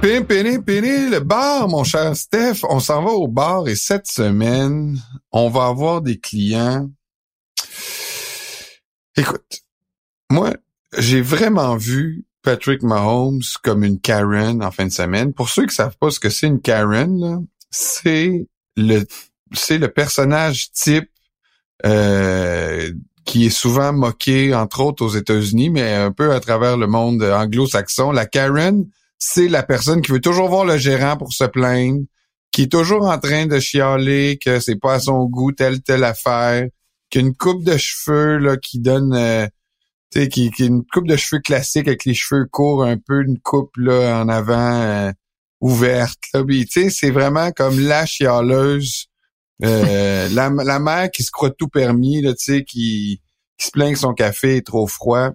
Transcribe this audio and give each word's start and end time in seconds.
Pini, 0.00 0.58
pini, 0.62 1.10
le 1.10 1.18
bar, 1.20 1.68
mon 1.68 1.84
cher 1.84 2.16
Steph. 2.16 2.64
On 2.68 2.80
s'en 2.80 3.02
va 3.02 3.10
au 3.10 3.28
bar 3.28 3.68
et 3.68 3.74
cette 3.74 4.06
semaine, 4.06 4.98
on 5.32 5.50
va 5.50 5.66
avoir 5.66 6.00
des 6.02 6.18
clients. 6.18 6.90
Écoute, 9.16 9.60
moi, 10.30 10.54
j'ai 10.96 11.20
vraiment 11.20 11.76
vu 11.76 12.24
Patrick 12.42 12.82
Mahomes 12.82 13.42
comme 13.62 13.84
une 13.84 14.00
Karen 14.00 14.62
en 14.62 14.70
fin 14.70 14.86
de 14.86 14.92
semaine. 14.92 15.32
Pour 15.32 15.48
ceux 15.48 15.66
qui 15.66 15.74
savent 15.74 15.96
pas 15.98 16.10
ce 16.10 16.20
que 16.20 16.30
c'est 16.30 16.46
une 16.46 16.60
Karen, 16.60 17.46
c'est 17.70 18.46
le 18.76 19.04
c'est 19.52 19.78
le 19.78 19.88
personnage 19.88 20.70
type 20.72 21.10
euh, 21.84 22.92
qui 23.24 23.46
est 23.46 23.50
souvent 23.50 23.92
moqué, 23.92 24.54
entre 24.54 24.80
autres 24.80 25.04
aux 25.04 25.10
États-Unis, 25.10 25.70
mais 25.70 25.94
un 25.94 26.12
peu 26.12 26.32
à 26.32 26.40
travers 26.40 26.76
le 26.76 26.86
monde 26.86 27.22
anglo-saxon. 27.22 28.12
La 28.12 28.26
Karen, 28.26 28.86
c'est 29.18 29.48
la 29.48 29.62
personne 29.62 30.00
qui 30.00 30.12
veut 30.12 30.20
toujours 30.20 30.48
voir 30.48 30.64
le 30.64 30.78
gérant 30.78 31.16
pour 31.16 31.32
se 31.32 31.44
plaindre, 31.44 32.04
qui 32.52 32.62
est 32.62 32.72
toujours 32.72 33.06
en 33.06 33.18
train 33.18 33.46
de 33.46 33.58
chialer 33.60 34.38
que 34.42 34.60
c'est 34.60 34.80
pas 34.80 34.94
à 34.94 35.00
son 35.00 35.24
goût 35.26 35.52
telle 35.52 35.82
telle 35.82 36.04
affaire, 36.04 36.66
qu'une 37.10 37.34
coupe 37.34 37.64
de 37.64 37.76
cheveux 37.76 38.38
là 38.38 38.56
qui 38.56 38.80
donne 38.80 39.14
euh, 39.14 39.46
tu 40.12 40.22
sais 40.22 40.28
qui, 40.28 40.48
une 40.58 40.84
coupe 40.84 41.06
de 41.06 41.16
cheveux 41.16 41.40
classique 41.40 41.86
avec 41.86 42.04
les 42.04 42.14
cheveux 42.14 42.46
courts 42.46 42.84
un 42.84 42.96
peu 42.96 43.22
une 43.22 43.38
coupe 43.38 43.76
là 43.76 44.20
en 44.20 44.28
avant 44.28 44.82
euh, 44.82 45.12
ouverte 45.60 46.18
tu 46.32 46.66
sais 46.68 46.90
c'est 46.90 47.10
vraiment 47.10 47.50
comme 47.52 47.78
la 47.78 48.06
chialeuse 48.06 49.09
euh, 49.62 50.28
la, 50.30 50.50
la 50.50 50.78
mère 50.78 51.10
qui 51.10 51.22
se 51.22 51.30
croit 51.30 51.50
tout 51.50 51.68
permis 51.68 52.22
là 52.22 52.32
tu 52.34 52.44
sais 52.52 52.64
qui 52.64 53.20
qui 53.58 53.66
se 53.66 53.70
plaint 53.70 53.92
que 53.92 53.98
son 53.98 54.14
café 54.14 54.56
est 54.56 54.66
trop 54.66 54.86
froid 54.86 55.32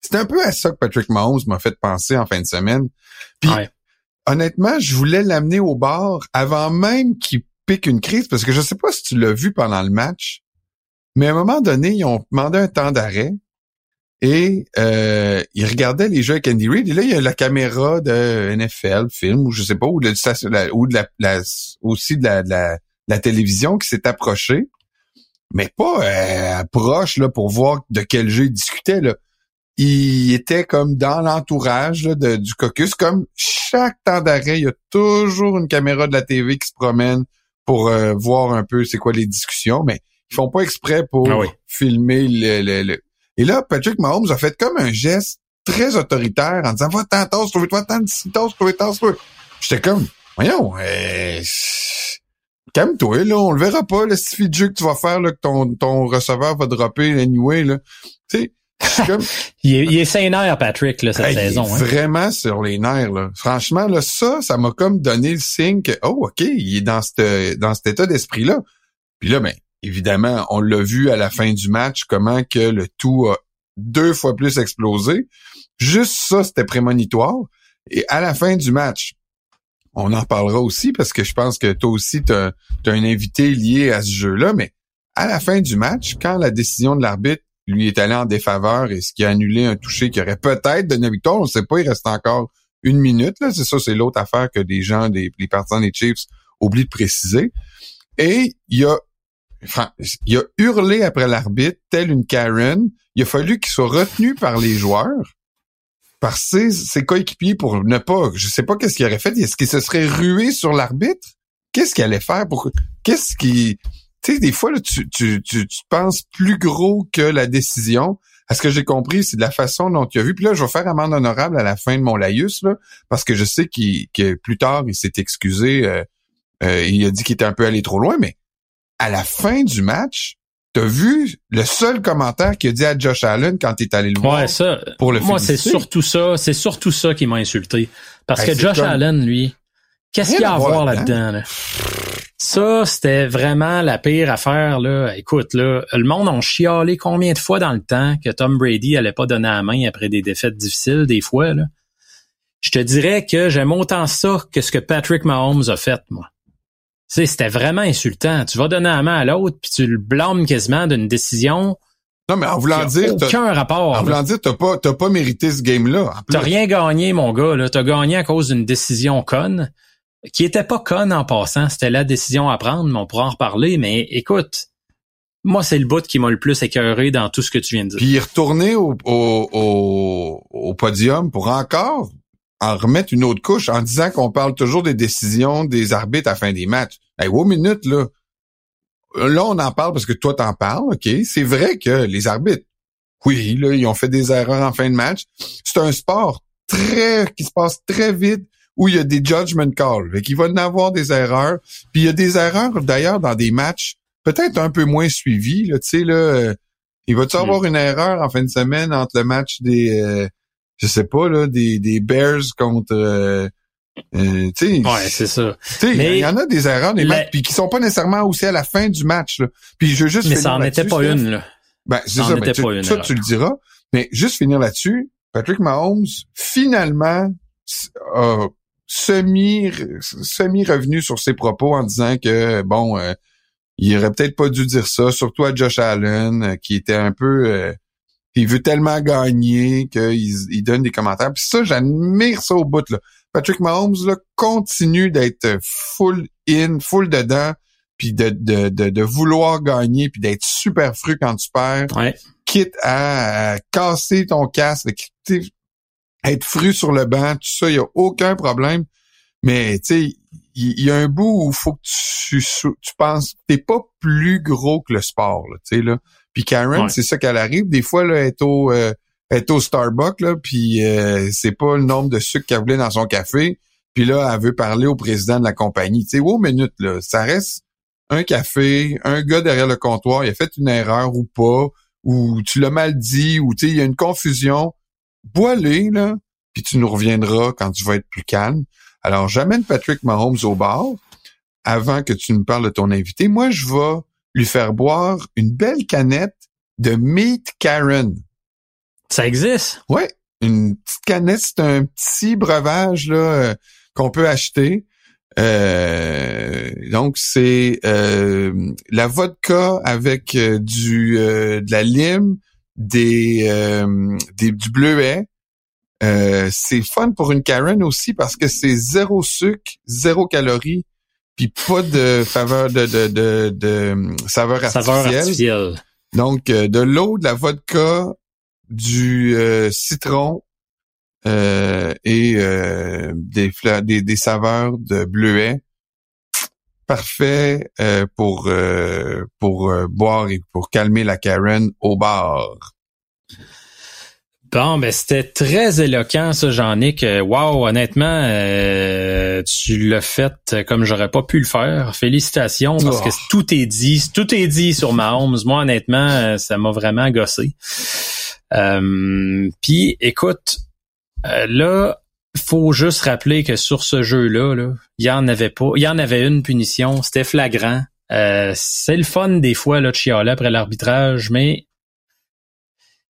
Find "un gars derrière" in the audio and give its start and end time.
279.04-279.66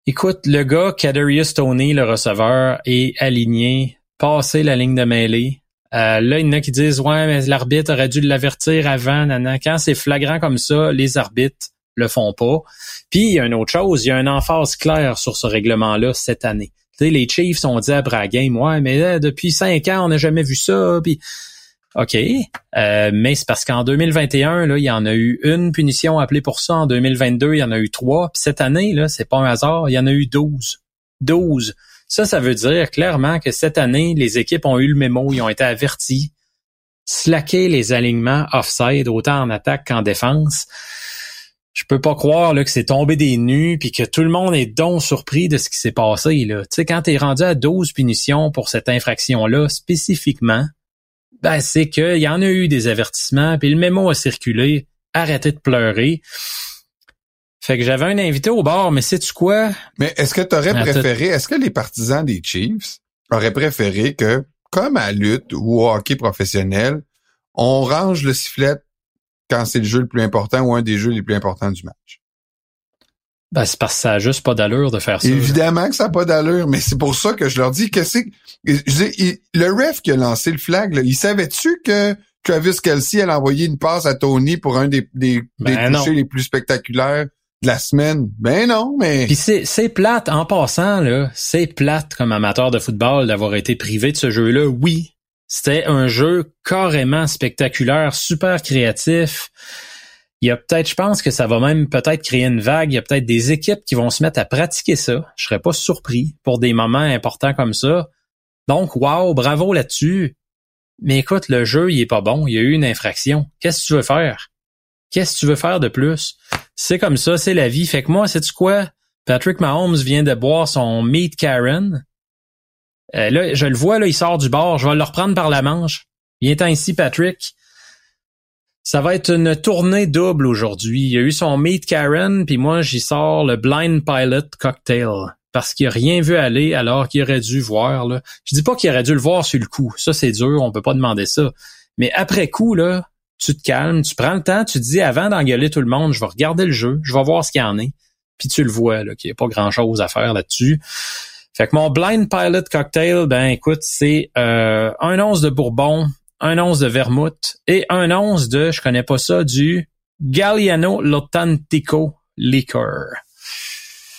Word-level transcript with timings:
Écoute, 0.04 0.46
le 0.46 0.64
gars, 0.64 0.92
Kadarius 0.98 1.54
Tony, 1.54 1.94
le 1.94 2.02
receveur, 2.02 2.80
est 2.84 3.14
aligné, 3.22 3.98
passé 4.18 4.64
la 4.64 4.74
ligne 4.74 4.96
de 4.96 5.04
mêlée. 5.04 5.62
Euh, 5.94 6.20
là, 6.20 6.40
il 6.40 6.46
y 6.46 6.48
en 6.48 6.52
a 6.52 6.60
qui 6.60 6.72
disent 6.72 6.98
Ouais, 6.98 7.28
mais 7.28 7.46
l'arbitre 7.46 7.92
aurait 7.92 8.08
dû 8.08 8.20
l'avertir 8.20 8.88
avant. 8.88 9.26
Nana. 9.26 9.60
Quand 9.60 9.78
c'est 9.78 9.94
flagrant 9.94 10.40
comme 10.40 10.58
ça, 10.58 10.90
les 10.90 11.18
arbitres 11.18 11.68
le 11.94 12.08
font 12.08 12.32
pas. 12.32 12.62
Puis 13.10 13.20
il 13.20 13.32
y 13.34 13.38
a 13.38 13.46
une 13.46 13.54
autre 13.54 13.70
chose, 13.70 14.04
il 14.04 14.08
y 14.08 14.10
a 14.10 14.18
une 14.18 14.28
emphase 14.28 14.74
claire 14.74 15.18
sur 15.18 15.36
ce 15.36 15.46
règlement-là 15.46 16.14
cette 16.14 16.44
année. 16.44 16.72
Tu 16.98 17.08
les 17.08 17.28
Chiefs 17.28 17.64
ont 17.64 17.78
dit 17.78 17.92
à 17.92 18.02
Bragame, 18.02 18.56
ouais, 18.56 18.80
mais 18.80 19.20
depuis 19.20 19.52
cinq 19.52 19.86
ans, 19.86 20.06
on 20.06 20.08
n'a 20.08 20.18
jamais 20.18 20.42
vu 20.42 20.56
ça. 20.56 20.98
Puis 21.00 21.20
OK. 21.94 22.16
Euh, 22.16 23.10
mais 23.12 23.34
c'est 23.34 23.46
parce 23.46 23.64
qu'en 23.64 23.84
2021, 23.84 24.66
là, 24.66 24.78
il 24.78 24.84
y 24.84 24.90
en 24.90 25.04
a 25.04 25.14
eu 25.14 25.38
une 25.42 25.72
punition 25.72 26.18
appelée 26.18 26.40
pour 26.40 26.60
ça. 26.60 26.74
En 26.74 26.86
2022, 26.86 27.54
il 27.54 27.58
y 27.58 27.62
en 27.62 27.70
a 27.70 27.78
eu 27.78 27.90
trois. 27.90 28.30
Puis 28.32 28.42
cette 28.42 28.60
année, 28.60 28.92
là, 28.94 29.08
c'est 29.08 29.28
pas 29.28 29.38
un 29.38 29.44
hasard, 29.44 29.88
il 29.90 29.92
y 29.92 29.98
en 29.98 30.06
a 30.06 30.12
eu 30.12 30.26
douze. 30.26 30.78
Douze. 31.20 31.74
Ça, 32.08 32.24
ça 32.24 32.40
veut 32.40 32.54
dire 32.54 32.90
clairement 32.90 33.40
que 33.40 33.50
cette 33.50 33.78
année, 33.78 34.14
les 34.16 34.38
équipes 34.38 34.66
ont 34.66 34.78
eu 34.78 34.88
le 34.88 34.94
mémo, 34.94 35.32
ils 35.32 35.42
ont 35.42 35.48
été 35.48 35.64
avertis. 35.64 36.32
Slacker 37.04 37.68
les 37.68 37.92
alignements 37.92 38.46
offside, 38.52 39.08
autant 39.08 39.42
en 39.42 39.50
attaque 39.50 39.86
qu'en 39.88 40.02
défense. 40.02 40.66
Je 41.72 41.84
peux 41.88 42.00
pas 42.00 42.14
croire 42.14 42.52
là, 42.52 42.64
que 42.64 42.70
c'est 42.70 42.84
tombé 42.84 43.16
des 43.16 43.38
nues 43.38 43.78
puis 43.78 43.92
que 43.92 44.02
tout 44.02 44.22
le 44.22 44.28
monde 44.28 44.54
est 44.54 44.66
donc 44.66 45.02
surpris 45.02 45.48
de 45.48 45.56
ce 45.56 45.70
qui 45.70 45.78
s'est 45.78 45.92
passé. 45.92 46.44
Là. 46.44 46.62
Tu 46.62 46.68
sais, 46.70 46.84
quand 46.84 47.02
tu 47.02 47.12
es 47.12 47.16
rendu 47.16 47.42
à 47.42 47.54
12 47.54 47.92
punitions 47.92 48.50
pour 48.50 48.68
cette 48.68 48.90
infraction-là, 48.90 49.70
spécifiquement, 49.70 50.66
ben, 51.42 51.60
c'est 51.60 51.88
qu'il 51.88 52.18
y 52.18 52.28
en 52.28 52.40
a 52.40 52.46
eu 52.46 52.68
des 52.68 52.86
avertissements, 52.86 53.58
puis 53.58 53.70
le 53.70 53.76
mémo 53.76 54.08
a 54.08 54.14
circulé. 54.14 54.86
Arrêtez 55.12 55.52
de 55.52 55.58
pleurer. 55.58 56.22
Fait 57.60 57.78
que 57.78 57.84
j'avais 57.84 58.06
un 58.06 58.18
invité 58.18 58.50
au 58.50 58.62
bar, 58.62 58.90
mais 58.90 59.02
sais-tu 59.02 59.32
quoi? 59.32 59.70
Mais 59.98 60.14
est-ce 60.16 60.34
que 60.34 60.40
tu 60.40 60.56
aurais 60.56 60.72
préféré, 60.72 61.26
est-ce 61.26 61.48
que 61.48 61.54
les 61.54 61.70
partisans 61.70 62.24
des 62.24 62.40
Chiefs 62.42 62.98
auraient 63.30 63.52
préféré 63.52 64.14
que, 64.14 64.44
comme 64.70 64.96
à 64.96 65.12
lutte 65.12 65.52
ou 65.52 65.80
au 65.80 65.90
hockey 65.90 66.16
professionnel, 66.16 67.02
on 67.54 67.82
range 67.82 68.24
le 68.24 68.32
sifflet 68.32 68.76
quand 69.50 69.64
c'est 69.64 69.80
le 69.80 69.84
jeu 69.84 70.00
le 70.00 70.08
plus 70.08 70.22
important 70.22 70.62
ou 70.62 70.74
un 70.74 70.82
des 70.82 70.96
jeux 70.96 71.10
les 71.10 71.22
plus 71.22 71.34
importants 71.34 71.70
du 71.70 71.84
match? 71.84 72.21
Ben, 73.52 73.66
c'est 73.66 73.78
parce 73.78 73.94
que 73.94 74.00
ça 74.00 74.12
a 74.14 74.18
juste 74.18 74.40
pas 74.42 74.54
d'allure 74.54 74.90
de 74.90 74.98
faire 74.98 75.20
ça. 75.20 75.28
Évidemment 75.28 75.88
que 75.90 75.94
ça 75.94 76.04
n'a 76.04 76.10
pas 76.10 76.24
d'allure, 76.24 76.66
mais 76.66 76.80
c'est 76.80 76.98
pour 76.98 77.14
ça 77.14 77.34
que 77.34 77.50
je 77.50 77.58
leur 77.58 77.70
dis 77.70 77.90
que 77.90 78.02
c'est... 78.02 78.24
Le 78.64 79.70
ref 79.70 80.00
qui 80.00 80.10
a 80.10 80.16
lancé 80.16 80.50
le 80.50 80.58
flag, 80.58 80.98
il 81.04 81.14
savait-tu 81.14 81.82
que 81.84 82.16
Travis 82.42 82.76
Kelsey 82.82 83.20
allait 83.20 83.32
envoyer 83.32 83.66
une 83.66 83.78
passe 83.78 84.06
à 84.06 84.14
Tony 84.14 84.56
pour 84.56 84.78
un 84.78 84.88
des, 84.88 85.06
des, 85.12 85.42
ben 85.58 85.92
touchés 85.92 86.14
les 86.14 86.24
plus 86.24 86.42
spectaculaires 86.42 87.26
de 87.62 87.66
la 87.66 87.78
semaine? 87.78 88.26
Ben 88.40 88.68
non, 88.68 88.96
mais... 88.98 89.26
Puis 89.26 89.36
c'est, 89.36 89.66
c'est 89.66 89.90
plate, 89.90 90.30
en 90.30 90.46
passant, 90.46 91.00
là, 91.00 91.30
c'est 91.34 91.66
plate 91.66 92.14
comme 92.14 92.32
amateur 92.32 92.70
de 92.70 92.78
football 92.78 93.26
d'avoir 93.26 93.54
été 93.54 93.76
privé 93.76 94.12
de 94.12 94.16
ce 94.16 94.30
jeu-là. 94.30 94.66
Oui, 94.66 95.14
c'était 95.46 95.84
un 95.84 96.08
jeu 96.08 96.54
carrément 96.64 97.26
spectaculaire, 97.26 98.14
super 98.14 98.62
créatif 98.62 99.50
il 100.42 100.48
y 100.48 100.50
a 100.50 100.56
peut-être, 100.56 100.88
je 100.88 100.96
pense 100.96 101.22
que 101.22 101.30
ça 101.30 101.46
va 101.46 101.60
même 101.60 101.88
peut-être 101.88 102.24
créer 102.24 102.44
une 102.44 102.60
vague. 102.60 102.92
Il 102.92 102.96
y 102.96 102.98
a 102.98 103.02
peut-être 103.02 103.24
des 103.24 103.52
équipes 103.52 103.84
qui 103.86 103.94
vont 103.94 104.10
se 104.10 104.24
mettre 104.24 104.40
à 104.40 104.44
pratiquer 104.44 104.96
ça. 104.96 105.32
Je 105.36 105.44
serais 105.44 105.60
pas 105.60 105.72
surpris 105.72 106.36
pour 106.42 106.58
des 106.58 106.72
moments 106.72 106.98
importants 106.98 107.54
comme 107.54 107.72
ça. 107.72 108.08
Donc, 108.66 108.96
wow, 108.96 109.34
bravo 109.34 109.72
là-dessus. 109.72 110.36
Mais 111.00 111.20
écoute, 111.20 111.48
le 111.48 111.64
jeu, 111.64 111.92
il 111.92 112.00
est 112.00 112.06
pas 112.06 112.22
bon. 112.22 112.48
Il 112.48 112.54
y 112.54 112.58
a 112.58 112.60
eu 112.60 112.72
une 112.72 112.84
infraction. 112.84 113.46
Qu'est-ce 113.60 113.82
que 113.82 113.86
tu 113.86 113.92
veux 113.94 114.02
faire? 114.02 114.48
Qu'est-ce 115.12 115.34
que 115.34 115.38
tu 115.38 115.46
veux 115.46 115.54
faire 115.54 115.78
de 115.78 115.86
plus? 115.86 116.36
C'est 116.74 116.98
comme 116.98 117.16
ça, 117.16 117.36
c'est 117.36 117.54
la 117.54 117.68
vie. 117.68 117.86
Fait 117.86 118.02
que 118.02 118.10
moi, 118.10 118.26
sais-tu 118.26 118.52
quoi? 118.52 118.90
Patrick 119.26 119.60
Mahomes 119.60 119.94
vient 119.94 120.24
de 120.24 120.34
boire 120.34 120.66
son 120.66 121.04
Meat 121.04 121.36
Karen. 121.36 122.04
Euh, 123.14 123.30
là, 123.30 123.54
je 123.54 123.66
le 123.66 123.76
vois, 123.76 124.00
là, 124.00 124.08
il 124.08 124.14
sort 124.14 124.38
du 124.38 124.48
bar. 124.48 124.78
Je 124.78 124.88
vais 124.88 124.96
le 124.96 125.02
reprendre 125.04 125.36
par 125.36 125.50
la 125.50 125.62
manche. 125.62 126.08
Viens-t'en 126.40 126.66
ici, 126.66 126.94
Patrick. 126.94 127.54
Ça 128.84 129.00
va 129.00 129.14
être 129.14 129.30
une 129.30 129.54
tournée 129.54 130.08
double 130.08 130.46
aujourd'hui. 130.46 131.02
Il 131.02 131.12
y 131.12 131.16
a 131.16 131.20
eu 131.20 131.30
son 131.30 131.56
Meet 131.56 131.86
Karen, 131.86 132.44
puis 132.44 132.56
moi 132.56 132.82
j'y 132.82 132.98
sors 132.98 133.44
le 133.44 133.56
Blind 133.56 134.04
Pilot 134.04 134.56
Cocktail 134.58 135.08
parce 135.52 135.72
qu'il 135.74 135.86
a 135.86 135.90
rien 135.90 136.20
vu 136.20 136.34
aller 136.34 136.74
alors 136.74 137.08
qu'il 137.08 137.22
aurait 137.22 137.40
dû 137.40 137.60
voir. 137.60 138.08
Là. 138.08 138.22
Je 138.44 138.56
dis 138.56 138.62
pas 138.62 138.74
qu'il 138.74 138.90
aurait 138.90 139.04
dû 139.04 139.12
le 139.12 139.20
voir 139.20 139.44
sur 139.44 139.60
le 139.60 139.66
coup. 139.66 139.94
Ça 139.96 140.12
c'est 140.12 140.32
dur, 140.32 140.60
on 140.60 140.72
peut 140.72 140.82
pas 140.82 140.94
demander 140.94 141.26
ça. 141.26 141.52
Mais 141.96 142.10
après 142.12 142.48
coup 142.48 142.74
là, 142.74 143.08
tu 143.38 143.56
te 143.56 143.62
calmes, 143.62 144.02
tu 144.02 144.16
prends 144.16 144.34
le 144.34 144.42
temps, 144.42 144.64
tu 144.64 144.80
te 144.80 144.84
dis 144.84 145.00
avant 145.00 145.28
d'engueuler 145.28 145.70
tout 145.70 145.80
le 145.80 145.86
monde, 145.86 146.12
je 146.12 146.18
vais 146.18 146.26
regarder 146.26 146.64
le 146.64 146.72
jeu, 146.72 147.00
je 147.04 147.12
vais 147.12 147.22
voir 147.22 147.44
ce 147.44 147.52
qu'il 147.52 147.60
y 147.60 147.64
en 147.64 147.78
est. 147.78 147.92
Puis 148.38 148.48
tu 148.48 148.64
le 148.64 148.70
vois 148.70 149.04
là, 149.04 149.14
qu'il 149.14 149.28
n'y 149.28 149.32
a 149.32 149.36
pas 149.36 149.46
grand 149.46 149.70
chose 149.70 150.00
à 150.00 150.08
faire 150.08 150.34
là-dessus. 150.34 150.80
Fait 151.54 151.68
que 151.68 151.76
mon 151.76 151.90
Blind 151.90 152.28
Pilot 152.28 152.64
Cocktail, 152.70 153.26
ben 153.26 153.44
écoute, 153.46 153.80
c'est 153.82 154.30
euh, 154.38 154.90
un 154.98 155.20
once 155.20 155.40
de 155.40 155.50
bourbon, 155.50 156.08
un 156.42 156.58
once 156.58 156.80
de 156.80 156.88
vermouth 156.88 157.56
et 157.66 157.86
un 157.88 158.10
once 158.10 158.48
de, 158.48 158.70
je 158.70 158.82
connais 158.82 159.04
pas 159.04 159.16
ça, 159.16 159.44
du 159.44 159.88
Galliano 160.20 161.00
Lotantico 161.00 162.16
Liquor. 162.36 163.06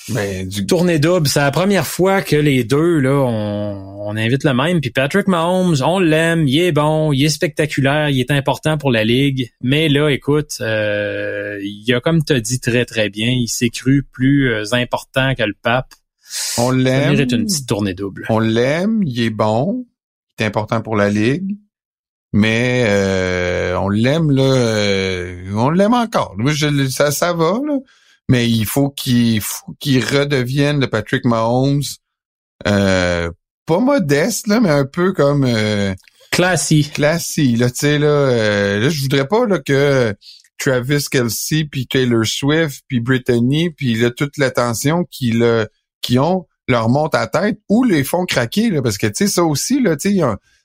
Ben, 0.10 0.48
du... 0.48 0.66
Tournée 0.66 1.00
double, 1.00 1.28
c'est 1.28 1.40
la 1.40 1.52
première 1.52 1.88
fois 1.88 2.22
que 2.22 2.36
les 2.36 2.64
deux, 2.64 3.00
là, 3.00 3.24
on, 3.26 4.08
on 4.08 4.18
invite 4.18 4.44
le 4.44 4.54
même. 4.54 4.82
Puis 4.82 4.90
Patrick 4.90 5.28
Mahomes, 5.28 5.78
on 5.82 6.00
l'aime, 6.00 6.48
il 6.48 6.60
est 6.60 6.72
bon, 6.72 7.14
il 7.14 7.24
est 7.24 7.30
spectaculaire, 7.30 8.10
il 8.10 8.20
est 8.20 8.32
important 8.32 8.78
pour 8.78 8.92
la 8.92 9.04
Ligue. 9.04 9.52
Mais 9.62 9.88
là, 9.88 10.10
écoute, 10.10 10.58
euh, 10.60 11.58
il 11.62 11.94
a, 11.94 12.02
comme 12.02 12.24
tu 12.24 12.34
as 12.34 12.42
dit 12.42 12.60
très, 12.60 12.86
très 12.86 13.10
bien, 13.10 13.30
il 13.30 13.48
s'est 13.48 13.70
cru 13.70 14.06
plus 14.12 14.52
euh, 14.52 14.64
important 14.74 15.36
que 15.36 15.44
le 15.44 15.56
pape. 15.62 15.94
On 16.58 16.72
l'aime. 16.72 17.14
Il 17.14 17.22
une 17.22 17.46
petite 17.46 17.68
tournée 17.68 17.94
double. 17.94 18.26
On 18.30 18.40
l'aime, 18.40 19.04
il 19.04 19.22
est 19.22 19.30
bon, 19.30 19.86
il 20.38 20.44
est 20.44 20.48
important 20.48 20.82
pour 20.82 20.96
la 20.96 21.10
Ligue. 21.10 21.58
Mais 22.34 22.86
euh, 22.88 23.78
on 23.78 23.90
l'aime 23.90 24.32
là, 24.32 24.44
euh, 24.44 25.54
on 25.56 25.70
l'aime 25.70 25.94
encore. 25.94 26.36
Je, 26.48 26.88
ça, 26.90 27.12
ça 27.12 27.34
va 27.34 27.60
là 27.66 27.78
mais 28.30 28.50
il 28.50 28.66
faut 28.66 28.90
qu'il 28.90 29.42
faut 29.42 29.74
qu'il 29.80 30.04
redevienne 30.04 30.80
le 30.80 30.90
Patrick 30.90 31.26
Mahomes 31.26 31.82
euh, 32.68 33.30
pas 33.66 33.80
modeste 33.80 34.48
là, 34.48 34.60
mais 34.60 34.70
un 34.70 34.86
peu 34.86 35.14
comme 35.14 35.44
euh, 35.46 35.94
classy. 36.32 36.90
Classy 36.90 37.56
là, 37.56 37.70
tu 37.70 37.78
sais 37.78 38.00
là, 38.00 38.08
euh, 38.08 38.80
là 38.80 38.90
je 38.90 39.02
voudrais 39.02 39.28
pas 39.28 39.46
là 39.46 39.60
que 39.60 40.16
Travis 40.58 41.06
Kelsey 41.12 41.66
puis 41.70 41.88
Taylor 41.88 42.26
Swift 42.26 42.84
puis 42.88 43.00
Brittany 43.00 43.70
puis 43.72 43.96
là 43.96 44.12
toute 44.12 44.38
l'attention 44.38 45.06
qu'ils 45.10 45.68
qui 46.02 46.20
ont 46.20 46.48
leur 46.68 46.90
monte 46.90 47.16
à 47.16 47.28
tête 47.28 47.60
ou 47.68 47.84
les 47.84 48.04
font 48.04 48.26
craquer 48.26 48.70
là 48.70 48.82
parce 48.82 48.98
que 48.98 49.08
tu 49.08 49.14
sais 49.16 49.28
ça 49.28 49.44
aussi 49.44 49.82
là, 49.82 49.98
tu 49.98 50.18
sais 50.18 50.22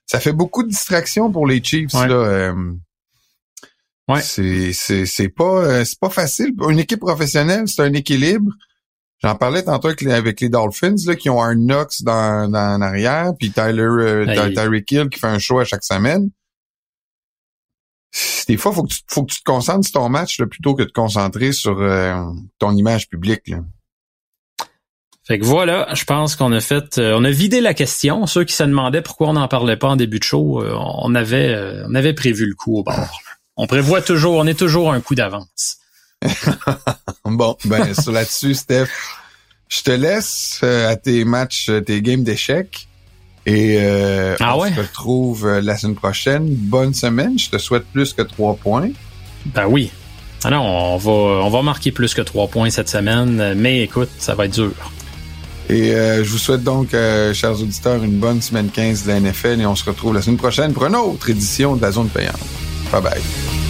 ça 0.08 0.18
fait 0.18 0.32
beaucoup 0.32 0.64
de 0.64 0.68
distractions 0.68 1.30
pour 1.30 1.46
les 1.46 1.62
Chiefs 1.62 1.92
là. 1.92 2.10
Euh, 2.10 2.74
Ouais. 4.08 4.22
C'est 4.22 4.72
c'est 4.72 5.04
c'est 5.04 5.28
pas 5.28 5.64
euh, 5.64 5.84
c'est 5.84 6.00
pas 6.00 6.08
facile. 6.08 6.54
Une 6.68 6.78
équipe 6.78 7.00
professionnelle, 7.00 7.68
c'est 7.68 7.82
un 7.82 7.92
équilibre. 7.92 8.50
J'en 9.22 9.34
parlais 9.34 9.62
tantôt 9.62 9.88
avec 9.88 10.40
les, 10.40 10.48
Dolphins 10.48 10.94
là, 11.06 11.16
qui 11.16 11.28
ont 11.28 11.42
un 11.42 11.56
Knox 11.56 12.02
dans, 12.02 12.48
dans 12.48 12.76
en 12.76 12.80
arrière, 12.80 13.32
puis 13.38 13.50
Tyler 13.50 13.82
euh, 13.82 14.52
Tyreek 14.54 14.90
Hill 14.92 15.08
qui 15.10 15.18
fait 15.18 15.26
un 15.26 15.40
show 15.40 15.58
à 15.58 15.64
chaque 15.64 15.82
semaine. 15.82 16.30
Des 18.46 18.56
fois, 18.56 18.72
faut 18.72 18.84
que 18.84 18.94
tu 18.94 19.00
faut 19.08 19.24
que 19.24 19.32
tu 19.32 19.40
te 19.40 19.44
concentres 19.44 19.86
sur 19.86 20.00
ton 20.00 20.08
match 20.08 20.40
là, 20.40 20.46
plutôt 20.46 20.74
que 20.74 20.84
de 20.84 20.88
te 20.88 20.92
concentrer 20.92 21.52
sur 21.52 21.78
euh, 21.78 22.14
ton 22.58 22.74
image 22.76 23.08
publique. 23.08 23.48
Là. 23.48 23.58
Fait 25.28 25.38
que 25.38 25.44
voilà, 25.44 25.86
je 25.94 26.04
pense 26.04 26.34
qu'on 26.34 26.52
a 26.52 26.60
fait, 26.60 26.98
euh, 26.98 27.12
on 27.14 27.22
a 27.22 27.30
vidé 27.30 27.60
la 27.60 27.74
question. 27.74 28.26
Ceux 28.26 28.44
qui 28.44 28.54
se 28.54 28.64
demandaient 28.64 29.02
pourquoi 29.02 29.28
on 29.28 29.34
n'en 29.34 29.46
parlait 29.46 29.76
pas 29.76 29.88
en 29.88 29.96
début 29.96 30.18
de 30.18 30.24
show, 30.24 30.64
on 30.64 31.14
avait, 31.14 31.54
on 31.86 31.94
avait 31.94 32.14
prévu 32.14 32.46
le 32.46 32.54
coup 32.54 32.78
au 32.78 32.82
bord. 32.82 33.20
On 33.56 33.66
prévoit 33.66 34.00
toujours, 34.00 34.36
on 34.36 34.46
est 34.46 34.58
toujours 34.58 34.92
un 34.92 35.00
coup 35.00 35.14
d'avance. 35.14 35.78
bon, 37.24 37.56
ben 37.64 37.94
sur 37.94 38.12
là-dessus, 38.12 38.54
Steph, 38.54 38.88
je 39.68 39.82
te 39.82 39.90
laisse 39.90 40.60
euh, 40.62 40.88
à 40.88 40.96
tes 40.96 41.24
matchs, 41.24 41.68
euh, 41.68 41.80
tes 41.80 42.00
games 42.00 42.24
d'échecs. 42.24 42.88
Et 43.46 43.78
euh, 43.80 44.36
ah 44.40 44.56
on 44.56 44.66
se 44.66 44.78
retrouve 44.78 45.48
la 45.48 45.76
semaine 45.76 45.94
prochaine. 45.94 46.54
Bonne 46.54 46.92
semaine. 46.92 47.38
Je 47.38 47.48
te 47.50 47.58
souhaite 47.58 47.84
plus 47.92 48.12
que 48.12 48.22
trois 48.22 48.54
points. 48.54 48.90
Ben 49.46 49.66
oui. 49.66 49.90
Ah 50.44 50.50
non, 50.50 50.60
on 50.60 50.96
va, 50.98 51.10
on 51.10 51.48
va 51.48 51.62
marquer 51.62 51.90
plus 51.90 52.14
que 52.14 52.20
trois 52.20 52.46
points 52.46 52.70
cette 52.70 52.88
semaine, 52.88 53.54
mais 53.54 53.82
écoute, 53.82 54.10
ça 54.18 54.34
va 54.34 54.44
être 54.44 54.52
dur. 54.52 54.72
Et 55.70 55.90
je 55.90 56.30
vous 56.30 56.38
souhaite 56.38 56.64
donc, 56.64 56.90
chers 57.34 57.60
auditeurs, 57.60 58.02
une 58.02 58.18
bonne 58.18 58.40
semaine 58.40 58.70
15 58.70 59.04
de 59.04 59.08
la 59.08 59.20
NFL 59.20 59.60
et 59.60 59.66
on 59.66 59.76
se 59.76 59.84
retrouve 59.84 60.14
la 60.14 60.22
semaine 60.22 60.38
prochaine 60.38 60.72
pour 60.72 60.86
une 60.86 60.96
autre 60.96 61.28
édition 61.28 61.76
de 61.76 61.82
la 61.82 61.92
zone 61.92 62.08
payante. 62.08 62.40
Bye 62.90 63.02
bye. 63.02 63.67